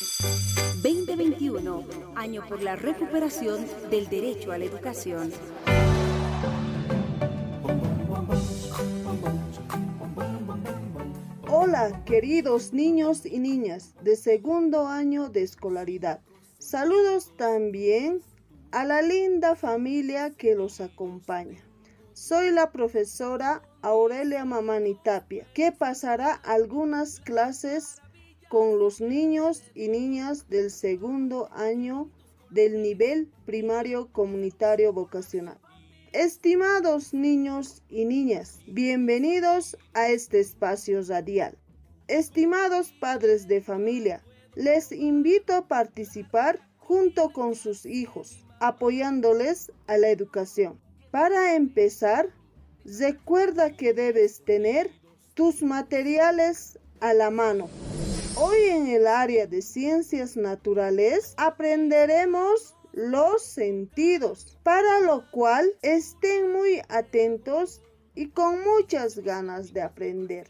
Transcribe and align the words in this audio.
2021, 0.00 1.84
año 2.14 2.42
por 2.48 2.62
la 2.62 2.74
recuperación 2.74 3.66
del 3.90 4.08
derecho 4.08 4.50
a 4.50 4.56
la 4.56 4.64
educación. 4.64 5.30
Hola, 11.50 12.02
queridos 12.06 12.72
niños 12.72 13.26
y 13.26 13.40
niñas 13.40 13.94
de 14.02 14.16
segundo 14.16 14.86
año 14.86 15.28
de 15.28 15.42
escolaridad. 15.42 16.20
Saludos 16.58 17.36
también 17.36 18.22
a 18.70 18.86
la 18.86 19.02
linda 19.02 19.54
familia 19.54 20.30
que 20.30 20.54
los 20.54 20.80
acompaña. 20.80 21.58
Soy 22.14 22.50
la 22.52 22.70
profesora 22.72 23.60
Aurelia 23.82 24.46
Mamani 24.46 24.94
Tapia, 24.94 25.46
que 25.52 25.72
pasará 25.72 26.32
algunas 26.32 27.20
clases 27.20 28.00
con 28.50 28.80
los 28.80 29.00
niños 29.00 29.62
y 29.76 29.86
niñas 29.86 30.48
del 30.48 30.72
segundo 30.72 31.48
año 31.52 32.10
del 32.50 32.82
nivel 32.82 33.30
primario 33.46 34.10
comunitario 34.10 34.92
vocacional. 34.92 35.56
Estimados 36.12 37.14
niños 37.14 37.84
y 37.88 38.04
niñas, 38.04 38.58
bienvenidos 38.66 39.78
a 39.94 40.08
este 40.08 40.40
espacio 40.40 41.00
radial. 41.02 41.56
Estimados 42.08 42.92
padres 42.98 43.46
de 43.46 43.62
familia, 43.62 44.20
les 44.56 44.90
invito 44.90 45.54
a 45.54 45.68
participar 45.68 46.58
junto 46.76 47.30
con 47.30 47.54
sus 47.54 47.86
hijos, 47.86 48.44
apoyándoles 48.58 49.70
a 49.86 49.96
la 49.96 50.08
educación. 50.08 50.80
Para 51.12 51.54
empezar, 51.54 52.30
recuerda 52.84 53.70
que 53.70 53.94
debes 53.94 54.44
tener 54.44 54.90
tus 55.34 55.62
materiales 55.62 56.80
a 56.98 57.14
la 57.14 57.30
mano. 57.30 57.70
Hoy 58.42 58.70
en 58.70 58.86
el 58.86 59.06
área 59.06 59.46
de 59.46 59.60
ciencias 59.60 60.34
naturales 60.34 61.34
aprenderemos 61.36 62.74
los 62.92 63.42
sentidos, 63.42 64.58
para 64.62 65.00
lo 65.00 65.30
cual 65.30 65.70
estén 65.82 66.50
muy 66.50 66.80
atentos 66.88 67.82
y 68.14 68.30
con 68.30 68.64
muchas 68.64 69.18
ganas 69.18 69.74
de 69.74 69.82
aprender. 69.82 70.48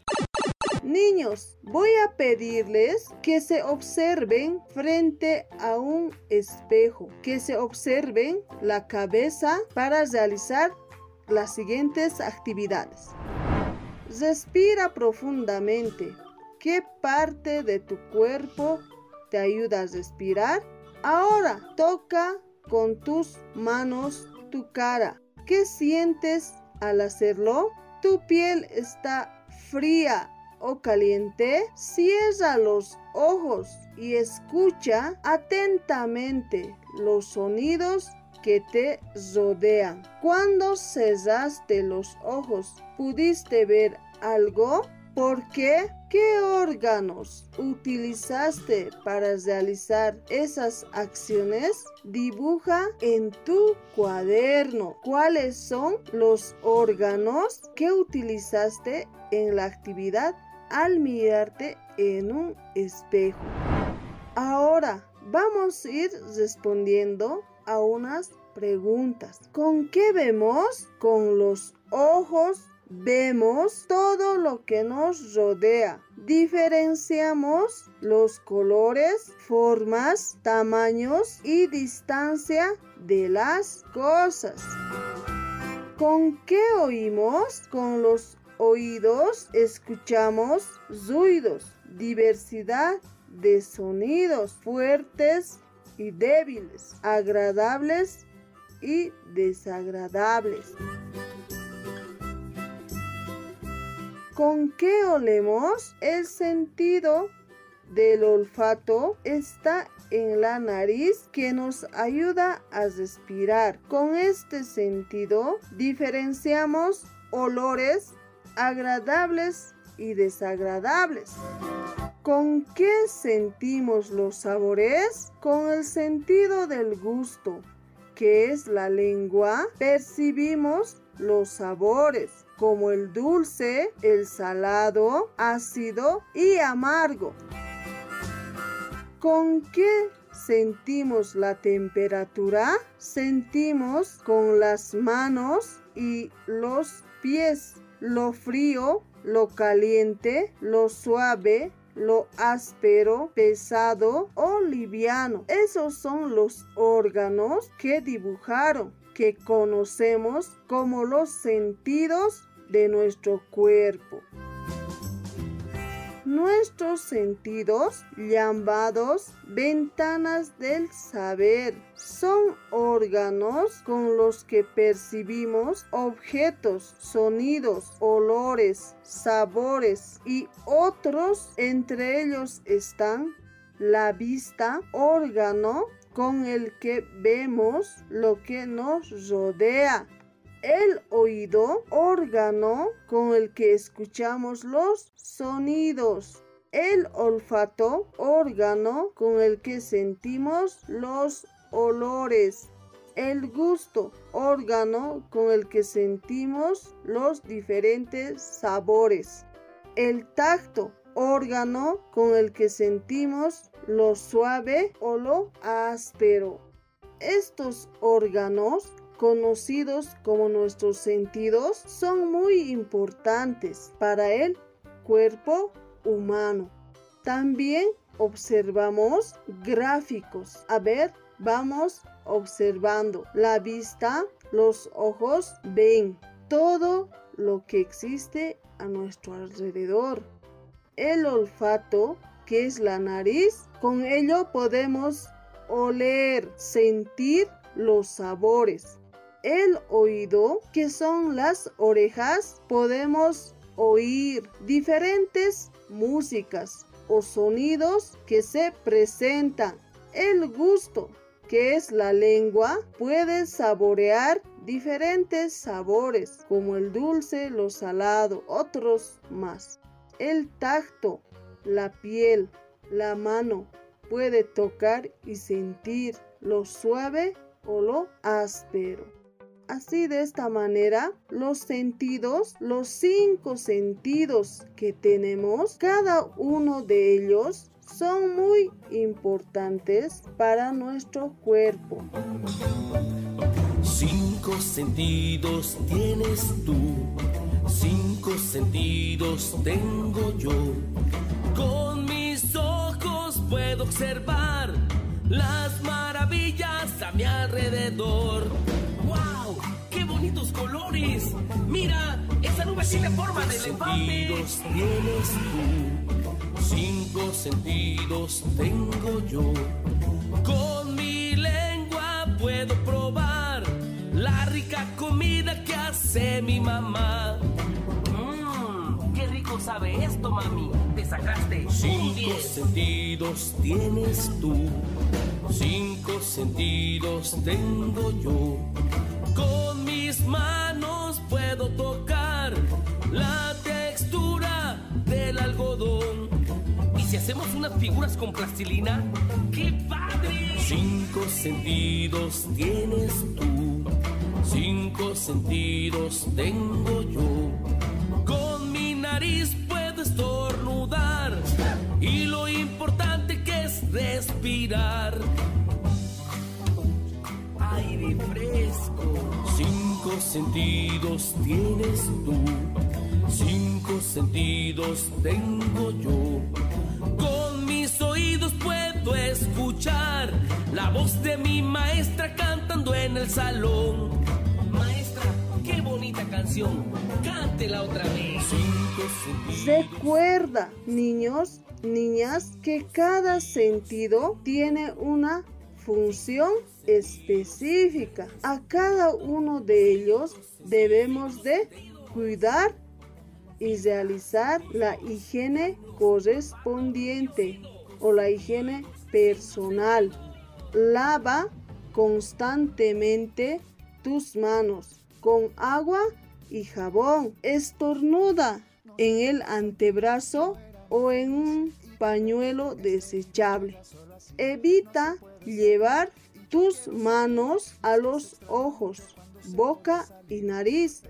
Niños, 0.83 1.57
voy 1.63 1.89
a 2.07 2.15
pedirles 2.15 3.09
que 3.21 3.41
se 3.41 3.61
observen 3.61 4.61
frente 4.73 5.45
a 5.59 5.77
un 5.77 6.15
espejo, 6.29 7.09
que 7.21 7.41
se 7.41 7.57
observen 7.57 8.39
la 8.61 8.87
cabeza 8.87 9.59
para 9.73 10.05
realizar 10.05 10.71
las 11.27 11.55
siguientes 11.55 12.21
actividades. 12.21 13.09
Respira 14.17 14.93
profundamente 14.93 16.13
¿Qué 16.61 16.83
parte 17.01 17.63
de 17.63 17.79
tu 17.79 17.97
cuerpo 18.11 18.79
te 19.31 19.39
ayuda 19.39 19.81
a 19.81 19.85
respirar? 19.87 20.61
Ahora 21.01 21.59
toca 21.75 22.37
con 22.69 22.99
tus 22.99 23.39
manos 23.55 24.29
tu 24.51 24.71
cara. 24.71 25.19
¿Qué 25.47 25.65
sientes 25.65 26.53
al 26.79 27.01
hacerlo? 27.01 27.69
¿Tu 28.03 28.23
piel 28.27 28.67
está 28.69 29.43
fría 29.71 30.29
o 30.59 30.79
caliente? 30.83 31.63
Cierra 31.73 32.57
los 32.57 32.95
ojos 33.15 33.67
y 33.97 34.13
escucha 34.13 35.19
atentamente 35.23 36.75
los 36.99 37.25
sonidos 37.25 38.11
que 38.43 38.63
te 38.71 38.99
rodean. 39.33 40.03
Cuando 40.21 40.75
cerraste 40.75 41.81
los 41.81 42.15
ojos, 42.23 42.83
¿pudiste 42.97 43.65
ver 43.65 43.97
algo? 44.21 44.83
¿Por 45.15 45.49
qué? 45.49 45.89
¿Qué 46.11 46.41
órganos 46.41 47.45
utilizaste 47.57 48.89
para 49.05 49.37
realizar 49.37 50.21
esas 50.29 50.85
acciones? 50.91 51.85
Dibuja 52.03 52.89
en 52.99 53.31
tu 53.45 53.77
cuaderno 53.95 54.97
cuáles 55.05 55.55
son 55.55 55.99
los 56.11 56.53
órganos 56.63 57.61
que 57.77 57.93
utilizaste 57.93 59.07
en 59.31 59.55
la 59.55 59.63
actividad 59.63 60.35
al 60.69 60.99
mirarte 60.99 61.77
en 61.97 62.35
un 62.35 62.57
espejo. 62.75 63.39
Ahora 64.35 65.07
vamos 65.27 65.85
a 65.85 65.89
ir 65.91 66.11
respondiendo 66.35 67.41
a 67.65 67.79
unas 67.79 68.31
preguntas. 68.53 69.39
¿Con 69.53 69.87
qué 69.87 70.11
vemos? 70.11 70.89
Con 70.99 71.37
los 71.37 71.73
ojos 71.89 72.67
Vemos 72.93 73.85
todo 73.87 74.37
lo 74.37 74.65
que 74.65 74.83
nos 74.83 75.33
rodea. 75.33 76.03
Diferenciamos 76.17 77.89
los 78.01 78.41
colores, 78.41 79.31
formas, 79.47 80.37
tamaños 80.41 81.39
y 81.41 81.67
distancia 81.67 82.73
de 82.97 83.29
las 83.29 83.85
cosas. 83.93 84.61
¿Con 85.97 86.37
qué 86.45 86.61
oímos? 86.81 87.65
Con 87.69 88.01
los 88.01 88.37
oídos 88.57 89.47
escuchamos 89.53 90.67
ruidos, 91.07 91.71
diversidad 91.97 92.97
de 93.29 93.61
sonidos 93.61 94.51
fuertes 94.65 95.59
y 95.97 96.11
débiles, 96.11 96.95
agradables 97.03 98.25
y 98.81 99.13
desagradables. 99.33 100.75
¿Con 104.41 104.71
qué 104.71 105.03
olemos? 105.05 105.95
El 106.01 106.25
sentido 106.25 107.29
del 107.91 108.23
olfato 108.23 109.15
está 109.23 109.87
en 110.09 110.41
la 110.41 110.57
nariz 110.57 111.29
que 111.31 111.53
nos 111.53 111.85
ayuda 111.93 112.63
a 112.71 112.87
respirar. 112.87 113.79
Con 113.87 114.15
este 114.15 114.63
sentido 114.63 115.59
diferenciamos 115.77 117.05
olores 117.29 118.13
agradables 118.55 119.75
y 119.99 120.15
desagradables. 120.15 121.33
¿Con 122.23 122.65
qué 122.73 123.07
sentimos 123.07 124.09
los 124.09 124.37
sabores? 124.37 125.31
Con 125.39 125.69
el 125.69 125.83
sentido 125.83 126.65
del 126.65 126.99
gusto, 126.99 127.61
que 128.15 128.49
es 128.51 128.65
la 128.65 128.89
lengua, 128.89 129.67
percibimos 129.77 130.99
los 131.19 131.47
sabores 131.49 132.43
como 132.61 132.91
el 132.91 133.11
dulce, 133.11 133.91
el 134.03 134.27
salado, 134.27 135.31
ácido 135.35 136.21
y 136.35 136.59
amargo. 136.59 137.33
¿Con 139.17 139.63
qué 139.71 140.09
sentimos 140.31 141.33
la 141.33 141.55
temperatura? 141.55 142.73
Sentimos 142.99 144.19
con 144.23 144.59
las 144.59 144.93
manos 144.93 145.79
y 145.95 146.29
los 146.45 147.03
pies 147.23 147.77
lo 147.99 148.31
frío, 148.31 149.01
lo 149.23 149.47
caliente, 149.47 150.53
lo 150.61 150.87
suave, 150.87 151.71
lo 151.95 152.27
áspero, 152.37 153.31
pesado 153.33 154.29
o 154.35 154.61
liviano. 154.61 155.45
Esos 155.47 155.95
son 155.95 156.35
los 156.35 156.67
órganos 156.75 157.71
que 157.79 158.01
dibujaron, 158.01 158.93
que 159.15 159.35
conocemos 159.35 160.59
como 160.67 161.05
los 161.05 161.31
sentidos 161.31 162.47
de 162.71 162.87
nuestro 162.87 163.43
cuerpo. 163.49 164.21
Nuestros 166.25 167.01
sentidos, 167.01 168.05
llamados 168.15 169.33
ventanas 169.47 170.57
del 170.59 170.89
saber, 170.91 171.75
son 171.95 172.55
órganos 172.69 173.81
con 173.83 174.15
los 174.15 174.43
que 174.45 174.63
percibimos 174.63 175.85
objetos, 175.91 176.95
sonidos, 176.99 177.91
olores, 177.99 178.95
sabores 179.03 180.21
y 180.25 180.47
otros. 180.65 181.51
Entre 181.57 182.23
ellos 182.23 182.61
están 182.65 183.35
la 183.77 184.13
vista, 184.13 184.79
órgano 184.93 185.87
con 186.13 186.45
el 186.45 186.77
que 186.79 187.05
vemos 187.21 188.03
lo 188.09 188.41
que 188.43 188.67
nos 188.67 189.29
rodea, 189.29 190.07
el 190.61 191.01
oído, 191.09 191.83
órgano 191.89 192.89
con 193.07 193.33
el 193.33 193.53
que 193.53 193.73
escuchamos 193.73 194.63
los 194.63 195.11
sonidos. 195.15 196.43
El 196.71 197.07
olfato, 197.13 198.07
órgano 198.17 199.11
con 199.15 199.41
el 199.41 199.59
que 199.61 199.81
sentimos 199.81 200.83
los 200.87 201.47
olores. 201.71 202.69
El 203.15 203.49
gusto, 203.49 204.11
órgano 204.31 205.27
con 205.31 205.51
el 205.51 205.67
que 205.67 205.83
sentimos 205.83 206.95
los 207.03 207.43
diferentes 207.43 208.41
sabores. 208.41 209.45
El 209.95 210.25
tacto, 210.33 210.91
órgano 211.15 211.99
con 212.11 212.35
el 212.35 212.53
que 212.53 212.69
sentimos 212.69 213.71
lo 213.87 214.15
suave 214.15 214.93
o 215.01 215.17
lo 215.17 215.51
áspero. 215.61 216.61
Estos 217.19 217.89
órganos 217.99 218.93
conocidos 219.21 220.17
como 220.23 220.49
nuestros 220.49 220.97
sentidos, 220.97 221.77
son 221.77 222.31
muy 222.31 222.71
importantes 222.71 223.93
para 223.99 224.33
el 224.33 224.57
cuerpo 225.03 225.71
humano. 226.03 226.71
También 227.23 227.87
observamos 228.17 229.35
gráficos. 229.63 230.65
A 230.69 230.79
ver, 230.79 231.13
vamos 231.37 232.01
observando. 232.25 233.23
La 233.35 233.59
vista, 233.59 234.25
los 234.51 234.89
ojos 234.95 235.53
ven 235.65 236.17
todo 236.49 237.07
lo 237.37 237.63
que 237.67 237.79
existe 237.79 238.59
a 238.79 238.85
nuestro 238.85 239.35
alrededor. 239.35 240.23
El 240.95 241.27
olfato, 241.27 242.17
que 242.47 242.65
es 242.65 242.79
la 242.79 242.97
nariz, 242.97 243.69
con 243.81 244.03
ello 244.03 244.51
podemos 244.51 245.27
oler, 245.69 246.51
sentir 246.55 247.47
los 247.75 248.07
sabores. 248.07 248.97
El 249.43 249.79
oído, 249.89 250.61
que 250.71 250.89
son 250.89 251.35
las 251.35 251.71
orejas, 251.77 252.61
podemos 252.67 253.55
oír 253.75 254.47
diferentes 254.67 255.71
músicas 255.89 256.85
o 257.07 257.23
sonidos 257.23 258.19
que 258.27 258.43
se 258.43 258.71
presentan. 258.83 259.79
El 260.13 260.47
gusto, 260.47 261.09
que 261.47 261.75
es 261.75 261.91
la 261.91 262.13
lengua, 262.13 262.79
puede 262.99 263.47
saborear 263.47 264.43
diferentes 264.65 265.53
sabores 265.53 266.45
como 266.47 266.75
el 266.75 266.93
dulce, 266.93 267.49
lo 267.49 267.71
salado, 267.71 268.43
otros 268.45 269.19
más. 269.31 269.79
El 270.19 270.49
tacto, 270.59 271.19
la 271.63 271.91
piel, 271.91 272.47
la 272.91 273.15
mano, 273.15 273.65
puede 274.07 274.43
tocar 274.43 275.09
y 275.25 275.35
sentir 275.35 276.15
lo 276.41 276.63
suave 276.63 277.33
o 277.65 277.81
lo 277.81 278.07
áspero. 278.21 279.20
Así 279.71 280.07
de 280.07 280.21
esta 280.21 280.49
manera, 280.49 281.13
los 281.29 281.59
sentidos, 281.59 282.55
los 282.59 282.89
cinco 282.89 283.55
sentidos 283.55 284.65
que 284.75 284.91
tenemos, 284.91 285.77
cada 285.77 286.25
uno 286.35 286.81
de 286.81 287.15
ellos 287.15 287.71
son 287.87 288.35
muy 288.35 288.69
importantes 288.91 290.23
para 290.35 290.73
nuestro 290.73 291.31
cuerpo. 291.45 292.03
Cinco 293.81 294.59
sentidos 294.59 295.77
tienes 295.87 296.53
tú, 296.65 296.75
cinco 297.65 298.37
sentidos 298.37 299.55
tengo 299.63 300.37
yo. 300.37 300.51
Con 301.55 302.03
mis 302.03 302.53
ojos 302.57 303.41
puedo 303.49 303.85
observar 303.85 304.73
las 305.29 305.81
maravillas 305.81 307.01
a 307.01 307.13
mi 307.13 307.23
alrededor. 307.23 308.47
¡Wow! 310.61 310.91
¡Qué 310.91 311.01
bonitos 311.01 311.31
colores! 311.31 311.35
Mira, 311.67 312.19
esa 312.41 312.65
nube 312.65 312.85
tiene 312.85 313.09
forma 313.11 313.45
de 313.45 313.55
elefante. 313.57 314.45
sentidos 314.45 314.61
tienes 314.73 315.29
tú? 315.51 316.61
Cinco 316.61 317.33
sentidos 317.33 318.43
tengo 318.57 319.19
yo. 319.27 319.53
Con 320.43 320.95
mi 320.95 321.35
lengua 321.35 322.27
puedo 322.39 322.75
probar 322.83 323.63
la 324.13 324.45
rica 324.45 324.87
comida 324.97 325.63
que 325.63 325.75
hace 325.75 326.41
mi 326.41 326.59
mamá. 326.59 327.37
Mmm, 328.11 329.13
qué 329.13 329.27
rico 329.27 329.59
sabe 329.59 330.03
esto, 330.03 330.31
mami. 330.31 330.71
Te 330.95 331.05
sacaste 331.05 331.65
Cinco 331.69 332.39
sentidos 332.41 333.53
tienes 333.61 334.31
tú. 334.39 334.69
Cinco 335.49 336.19
sentidos 336.21 337.37
tengo 337.43 338.11
yo. 338.21 338.57
Manos 340.31 341.21
puedo 341.29 341.67
tocar 341.71 342.53
la 343.11 343.53
textura 343.65 344.77
del 345.05 345.37
algodón. 345.37 346.29
¿Y 346.97 347.01
si 347.03 347.17
hacemos 347.17 347.53
unas 347.53 347.73
figuras 347.79 348.15
con 348.15 348.31
plastilina? 348.31 349.03
¡Qué 349.51 349.73
padre! 349.89 350.55
Cinco 350.57 351.21
sentidos 351.27 352.47
tienes 352.55 353.11
tú. 353.35 353.83
Cinco 354.45 355.15
sentidos 355.15 356.25
tengo 356.33 357.01
yo. 357.01 357.51
Con 358.23 358.71
mi 358.71 358.95
nariz 358.95 359.53
puedo 359.67 360.01
estornudar. 360.01 361.37
Y 361.99 362.23
lo 362.23 362.47
importante 362.47 363.43
que 363.43 363.65
es 363.65 363.91
respirar 363.91 365.19
aire 367.59 368.15
fresco. 368.15 369.30
Cinco 370.01 370.19
sentidos 370.19 371.35
tienes 371.43 372.05
tú, 372.25 372.33
cinco 373.29 374.01
sentidos 374.01 375.05
tengo 375.21 375.91
yo. 375.91 376.41
Con 377.19 377.65
mis 377.67 378.01
oídos 378.01 378.51
puedo 378.63 379.13
escuchar 379.13 380.33
la 380.73 380.89
voz 380.89 381.21
de 381.21 381.37
mi 381.37 381.61
maestra 381.61 382.33
cantando 382.35 382.95
en 382.95 383.15
el 383.15 383.29
salón. 383.29 384.09
Maestra, 384.71 385.21
qué 385.63 385.81
bonita 385.81 386.23
canción. 386.31 386.83
Cántela 387.23 387.83
otra 387.83 388.03
vez. 388.05 388.43
Recuerda, 389.67 390.71
niños, 390.87 391.61
niñas, 391.83 392.53
que 392.63 392.87
cada 392.91 393.39
sentido 393.39 394.39
tiene 394.43 394.93
una 394.93 395.43
función 395.93 396.53
específica. 396.87 398.29
A 398.43 398.61
cada 398.69 399.13
uno 399.13 399.59
de 399.59 399.91
ellos 399.91 400.37
debemos 400.63 401.43
de 401.43 401.67
cuidar 402.13 402.73
y 403.59 403.75
realizar 403.75 404.61
la 404.71 404.97
higiene 405.01 405.77
correspondiente 405.99 407.61
o 407.99 408.13
la 408.13 408.29
higiene 408.29 408.85
personal. 409.11 410.11
Lava 410.73 411.49
constantemente 411.91 413.59
tus 414.01 414.37
manos 414.37 415.01
con 415.19 415.51
agua 415.57 415.99
y 416.49 416.63
jabón. 416.63 417.35
Estornuda 417.41 418.65
en 418.97 419.27
el 419.27 419.41
antebrazo 419.41 420.55
o 420.87 421.11
en 421.11 421.33
un 421.33 421.73
pañuelo 421.99 422.75
desechable. 422.75 423.77
Evita 424.37 425.17
llevar 425.45 426.09
tus 426.49 426.87
manos 426.87 427.75
a 427.81 427.97
los 427.97 428.37
ojos, 428.47 429.15
boca 429.49 430.05
y 430.27 430.41
nariz. 430.41 431.03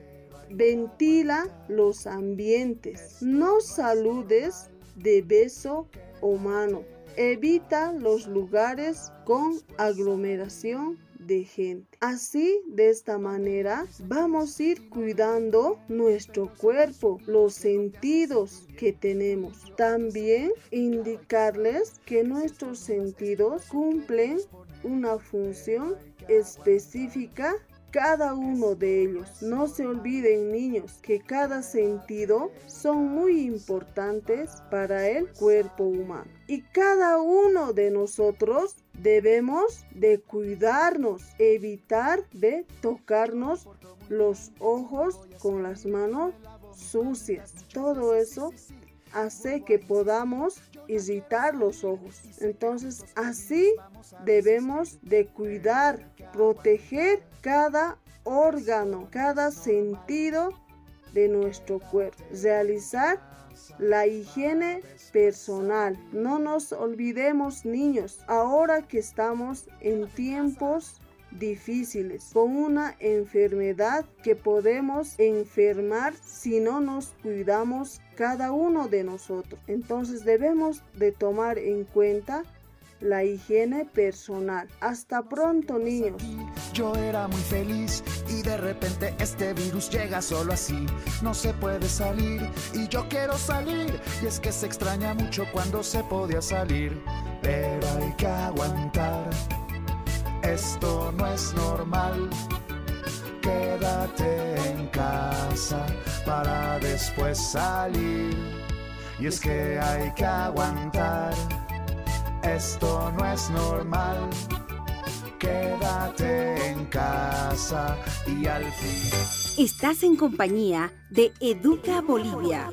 Ventila 0.49 1.47
los 1.69 2.07
ambientes. 2.07 3.17
No 3.21 3.61
saludes 3.61 4.69
de 4.95 5.21
beso 5.21 5.87
o 6.19 6.35
mano. 6.35 6.83
Evita 7.17 7.91
los 7.93 8.27
lugares 8.27 9.11
con 9.25 9.59
aglomeración 9.77 10.97
de 11.19 11.43
gente. 11.43 11.97
Así, 11.99 12.61
de 12.67 12.89
esta 12.89 13.17
manera, 13.17 13.85
vamos 14.05 14.59
a 14.59 14.63
ir 14.63 14.89
cuidando 14.89 15.77
nuestro 15.87 16.51
cuerpo, 16.55 17.19
los 17.25 17.53
sentidos 17.53 18.67
que 18.77 18.93
tenemos. 18.93 19.73
También 19.75 20.51
indicarles 20.71 21.99
que 22.05 22.23
nuestros 22.23 22.79
sentidos 22.79 23.65
cumplen 23.65 24.39
una 24.83 25.19
función 25.19 25.95
específica 26.27 27.55
cada 27.91 28.33
uno 28.33 28.75
de 28.75 29.03
ellos. 29.03 29.41
No 29.41 29.67
se 29.67 29.85
olviden 29.85 30.51
niños 30.51 30.99
que 31.01 31.19
cada 31.19 31.61
sentido 31.61 32.51
son 32.67 33.09
muy 33.09 33.41
importantes 33.41 34.61
para 34.71 35.07
el 35.07 35.27
cuerpo 35.33 35.83
humano. 35.83 36.31
Y 36.47 36.61
cada 36.61 37.21
uno 37.21 37.73
de 37.73 37.91
nosotros 37.91 38.77
debemos 38.93 39.85
de 39.93 40.19
cuidarnos, 40.19 41.23
evitar 41.37 42.27
de 42.31 42.65
tocarnos 42.81 43.67
los 44.09 44.51
ojos 44.59 45.19
con 45.39 45.63
las 45.63 45.85
manos 45.85 46.33
sucias. 46.75 47.53
Todo 47.73 48.15
eso 48.15 48.51
hace 49.13 49.63
que 49.63 49.79
podamos 49.79 50.61
irritar 50.87 51.55
los 51.55 51.83
ojos. 51.83 52.21
Entonces 52.39 53.05
así 53.15 53.73
debemos 54.25 54.99
de 55.01 55.27
cuidar, 55.27 56.11
proteger 56.33 57.23
cada 57.41 57.97
órgano, 58.23 59.07
cada 59.11 59.51
sentido 59.51 60.53
de 61.13 61.27
nuestro 61.27 61.79
cuerpo. 61.79 62.23
Realizar 62.31 63.19
la 63.79 64.07
higiene 64.07 64.81
personal. 65.11 65.97
No 66.11 66.39
nos 66.39 66.71
olvidemos 66.71 67.65
niños, 67.65 68.19
ahora 68.27 68.81
que 68.81 68.99
estamos 68.99 69.67
en 69.81 70.07
tiempos 70.09 71.01
difíciles, 71.39 72.31
con 72.33 72.55
una 72.55 72.95
enfermedad 72.99 74.05
que 74.23 74.35
podemos 74.35 75.15
enfermar 75.17 76.13
si 76.23 76.59
no 76.59 76.79
nos 76.79 77.13
cuidamos 77.23 78.01
cada 78.15 78.51
uno 78.51 78.87
de 78.87 79.03
nosotros. 79.03 79.59
Entonces 79.67 80.25
debemos 80.25 80.83
de 80.95 81.11
tomar 81.11 81.57
en 81.57 81.85
cuenta 81.85 82.43
la 83.01 83.23
higiene 83.23 83.85
personal. 83.85 84.67
Hasta 84.79 85.23
pronto 85.23 85.77
niños. 85.77 86.21
Yo 86.73 86.95
era 86.95 87.27
muy 87.27 87.41
feliz 87.41 88.03
y 88.29 88.41
de 88.43 88.57
repente 88.57 89.13
este 89.19 89.53
virus 89.53 89.89
llega 89.89 90.21
solo 90.21 90.53
así. 90.53 90.85
No 91.21 91.33
se 91.33 91.53
puede 91.53 91.87
salir 91.89 92.41
y 92.73 92.87
yo 92.87 93.07
quiero 93.09 93.37
salir. 93.37 93.99
Y 94.21 94.27
es 94.27 94.39
que 94.39 94.51
se 94.51 94.67
extraña 94.67 95.13
mucho 95.13 95.45
cuando 95.51 95.83
se 95.83 96.03
podía 96.03 96.41
salir. 96.41 97.01
Pero 97.41 97.87
hay 97.97 98.13
que 98.15 98.27
aguantar. 98.27 99.29
Esto 100.43 101.13
no 101.17 101.27
es 101.27 101.53
normal. 101.53 102.29
Quédate 103.41 104.55
en 104.69 104.87
casa 104.87 105.85
para 106.25 106.79
después 106.79 107.37
salir. 107.37 108.35
Y 109.19 109.27
es 109.27 109.39
que 109.39 109.79
hay 109.79 110.11
que 110.13 110.25
aguantar. 110.25 111.33
Esto 112.43 113.11
no 113.17 113.25
es 113.31 113.49
normal. 113.51 114.29
Quédate 115.37 116.69
en 116.69 116.85
casa 116.85 117.97
y 118.27 118.47
al 118.47 118.65
fin. 118.73 119.65
Estás 119.65 120.03
en 120.03 120.15
compañía 120.15 120.91
de 121.09 121.31
Educa 121.39 122.01
Bolivia. 122.01 122.69